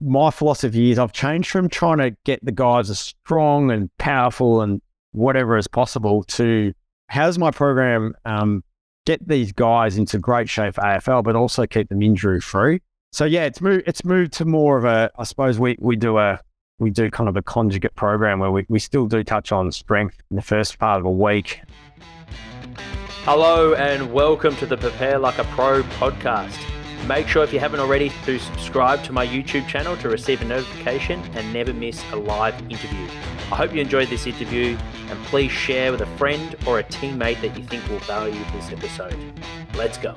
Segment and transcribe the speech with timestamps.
[0.00, 4.60] my philosophy is I've changed from trying to get the guys as strong and powerful
[4.60, 6.72] and whatever as possible to
[7.08, 8.62] how's my program um,
[9.06, 12.80] get these guys into great shape for AFL, but also keep them injury free.
[13.12, 13.84] So yeah, it's moved.
[13.86, 15.10] It's moved to more of a.
[15.16, 16.40] I suppose we we do a
[16.78, 20.18] we do kind of a conjugate program where we, we still do touch on strength
[20.30, 21.62] in the first part of a week.
[23.24, 26.75] Hello and welcome to the Prepare Like a Pro podcast.
[27.06, 30.44] Make sure if you haven't already to subscribe to my YouTube channel to receive a
[30.44, 33.06] notification and never miss a live interview.
[33.52, 34.76] I hope you enjoyed this interview
[35.08, 38.72] and please share with a friend or a teammate that you think will value this
[38.72, 39.16] episode.
[39.76, 40.16] Let's go.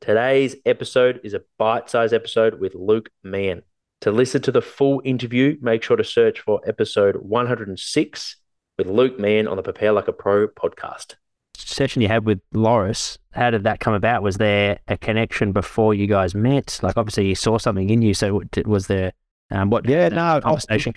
[0.00, 3.60] Today's episode is a bite sized episode with Luke Meehan.
[4.00, 8.36] To listen to the full interview, make sure to search for episode 106
[8.78, 11.16] with Luke Meehan on the Prepare Like a Pro podcast.
[11.60, 14.22] Session you had with Loris, how did that come about?
[14.22, 16.78] Was there a connection before you guys met?
[16.82, 18.14] Like, obviously, you saw something in you.
[18.14, 19.12] So, was there
[19.50, 19.88] um, what?
[19.88, 20.94] Yeah, no conversation?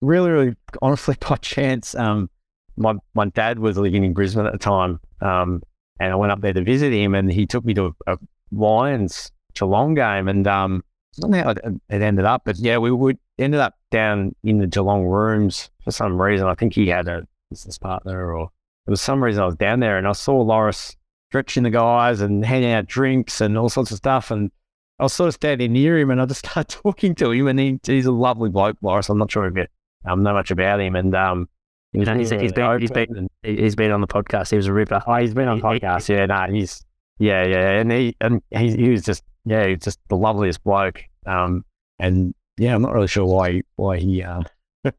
[0.00, 1.94] Really, really, honestly, by chance.
[1.94, 2.30] Um,
[2.76, 5.62] my my dad was living in Brisbane at the time, um,
[5.98, 8.18] and I went up there to visit him, and he took me to a, a
[8.50, 10.82] Lions Geelong game, and um,
[11.18, 14.58] I don't know how it ended up, but yeah, we would ended up down in
[14.58, 16.46] the Geelong rooms for some reason.
[16.46, 18.50] I think he had a business partner, or
[18.86, 20.96] there was some reason I was down there, and I saw Loris
[21.28, 24.50] stretching the guys and handing out drinks and all sorts of stuff, and
[24.98, 27.58] I was sort of standing near him, and I just started talking to him, and
[27.58, 29.08] he, he's a lovely bloke, Loris.
[29.08, 29.66] I'm not sure if you
[30.04, 31.48] um, know much about him, and um,
[31.92, 34.50] he's, he's been, he's been he's been on the podcast.
[34.50, 35.02] He was a ripper.
[35.06, 36.08] Oh, he's been on the podcast.
[36.08, 36.84] Yeah, no, he's
[37.18, 41.02] yeah, yeah, and he and he, he was just yeah, he's just the loveliest bloke.
[41.26, 41.64] Um,
[41.98, 44.42] and yeah, I'm not really sure why why he uh,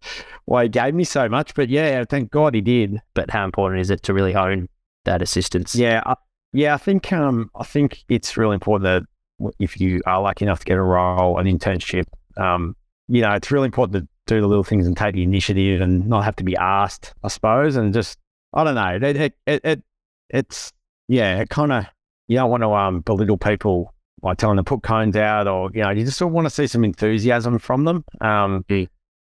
[0.45, 3.01] why he gave me so much, but yeah, thank God he did.
[3.13, 4.67] But how important is it to really own
[5.05, 5.75] that assistance?
[5.75, 6.15] Yeah, I,
[6.53, 8.83] yeah, I think um, I think it's really important
[9.39, 12.05] that if you are lucky enough to get a role, an internship,
[12.37, 12.75] um,
[13.07, 16.07] you know, it's really important to do the little things and take the initiative and
[16.07, 18.17] not have to be asked, I suppose, and just
[18.53, 19.83] I don't know, it it, it, it
[20.29, 20.73] it's
[21.07, 21.85] yeah, it kind of
[22.27, 25.71] you don't want to um, belittle people by telling them to put cones out, or
[25.73, 28.05] you know, you just sort of want to see some enthusiasm from them.
[28.21, 28.85] Um, yeah.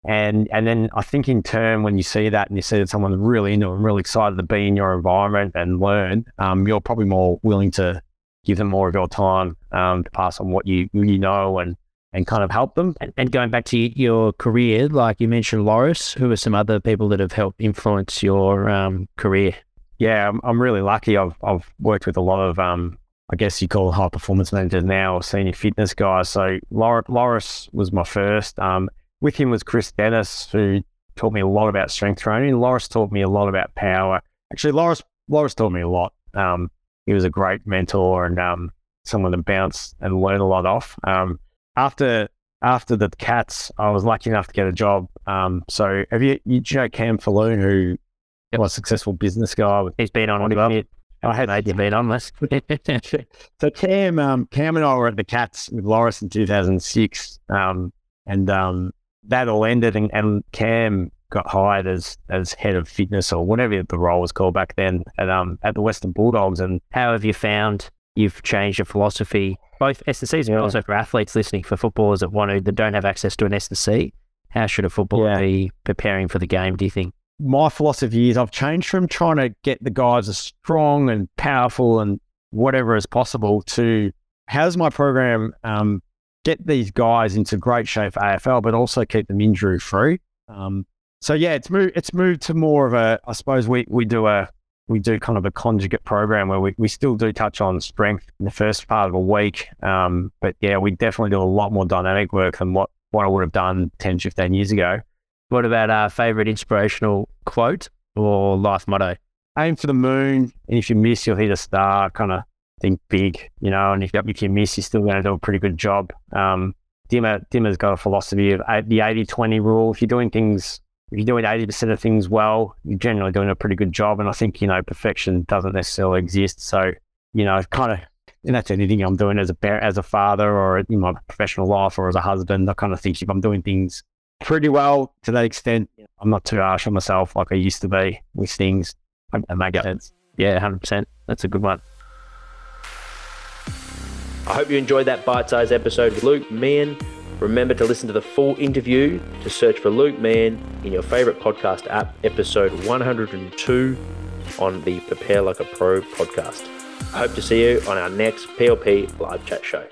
[0.05, 2.89] And and then I think in turn, when you see that and you see that
[2.89, 6.81] someone's really into and really excited to be in your environment and learn, um, you're
[6.81, 8.01] probably more willing to
[8.45, 11.77] give them more of your time um, to pass on what you you know and
[12.13, 12.97] and kind of help them.
[13.01, 16.81] And, and, going back to your career, like you mentioned, Loris, who are some other
[16.81, 19.55] people that have helped influence your um, career?
[19.99, 21.17] Yeah, I'm, I'm really lucky.
[21.17, 22.99] I've I've worked with a lot of um,
[23.31, 26.31] I guess you call high performance managers now or senior fitness guys.
[26.31, 28.59] So Loris was my first.
[28.59, 28.89] Um,
[29.21, 30.83] with him was Chris Dennis, who
[31.17, 32.59] taught me a lot about strength training.
[32.59, 34.23] Loris taught me a lot about power.
[34.53, 36.13] Actually, Loris Loris taught me a lot.
[36.35, 36.71] Um,
[37.07, 38.71] he was a great mentor and um,
[39.05, 40.99] someone to bounce and learn a lot off.
[41.05, 41.39] Um,
[41.77, 42.29] after
[42.63, 45.09] after the Cats, I was lucky enough to get a job.
[45.27, 47.97] Um, so have you, you, you know Cam Falloon, who
[48.53, 48.61] yep.
[48.61, 49.83] was a successful business guy?
[49.97, 50.89] He's been on it.
[51.23, 52.33] I had made you been on this.
[53.61, 57.93] so Cam, um, Cam and I were at the Cats with Loris in 2006, um,
[58.27, 58.93] and um,
[59.29, 63.83] that all ended, and, and, Cam got hired as as head of fitness or whatever
[63.85, 66.61] the role was called back then at um at the Western Bulldogs.
[66.61, 71.63] And how have you found you've changed your philosophy, both S&Cs also for athletes listening,
[71.63, 74.13] for footballers that want to that don't have access to an S&C?
[74.49, 75.41] How should a footballer yeah.
[75.41, 76.77] be preparing for the game?
[76.77, 77.15] Do you think?
[77.41, 82.01] my philosophy is I've changed from trying to get the guys as strong and powerful
[82.01, 82.21] and
[82.51, 84.13] whatever as possible to
[84.47, 86.03] how's my program um,
[86.45, 90.21] get these guys into great shape for AFL, but also keep them injury free.
[90.49, 90.87] Um,
[91.21, 91.93] so yeah, it's moved.
[91.97, 93.21] It's moved to more of a.
[93.27, 94.49] I suppose we we do a
[94.91, 98.27] we do kind of a conjugate program where we, we still do touch on strength
[98.41, 99.69] in the first part of a week.
[99.85, 103.29] Um, but yeah, we definitely do a lot more dynamic work than what, what I
[103.29, 105.01] would have done 10, 15 years ago.
[105.49, 109.15] What about our favorite inspirational quote or life motto?
[109.57, 112.11] Aim for the moon, and if you miss, you'll hit a star.
[112.11, 112.43] Kind of
[112.81, 113.93] think big, you know.
[113.93, 116.13] And if, if you miss, you're still going to do a pretty good job.
[116.33, 116.75] Um,
[117.11, 119.93] Dimma, Dimma's got a philosophy of the 80 20 rule.
[119.93, 123.57] If you're doing things, if you're doing 80% of things well, you're generally doing a
[123.57, 124.21] pretty good job.
[124.21, 126.61] And I think, you know, perfection doesn't necessarily exist.
[126.61, 126.93] So,
[127.33, 128.01] you know, kind of,
[128.45, 131.99] and that's anything I'm doing as a as a father or in my professional life
[131.99, 132.71] or as a husband.
[132.71, 134.03] I kind of think if I'm doing things
[134.41, 135.89] pretty well to that extent.
[136.21, 138.95] I'm not too harsh on myself like I used to be with things.
[139.33, 139.85] That makes yep.
[139.85, 140.13] sense.
[140.37, 141.05] Yeah, 100%.
[141.27, 141.81] That's a good one.
[144.51, 146.99] I hope you enjoyed that bite sized episode with Luke Meehan.
[147.39, 149.21] Remember to listen to the full interview.
[149.45, 153.97] To search for Luke Meehan in your favorite podcast app, episode 102
[154.59, 156.65] on the Prepare Like a Pro podcast.
[157.15, 159.87] I hope to see you on our next PLP live chat show.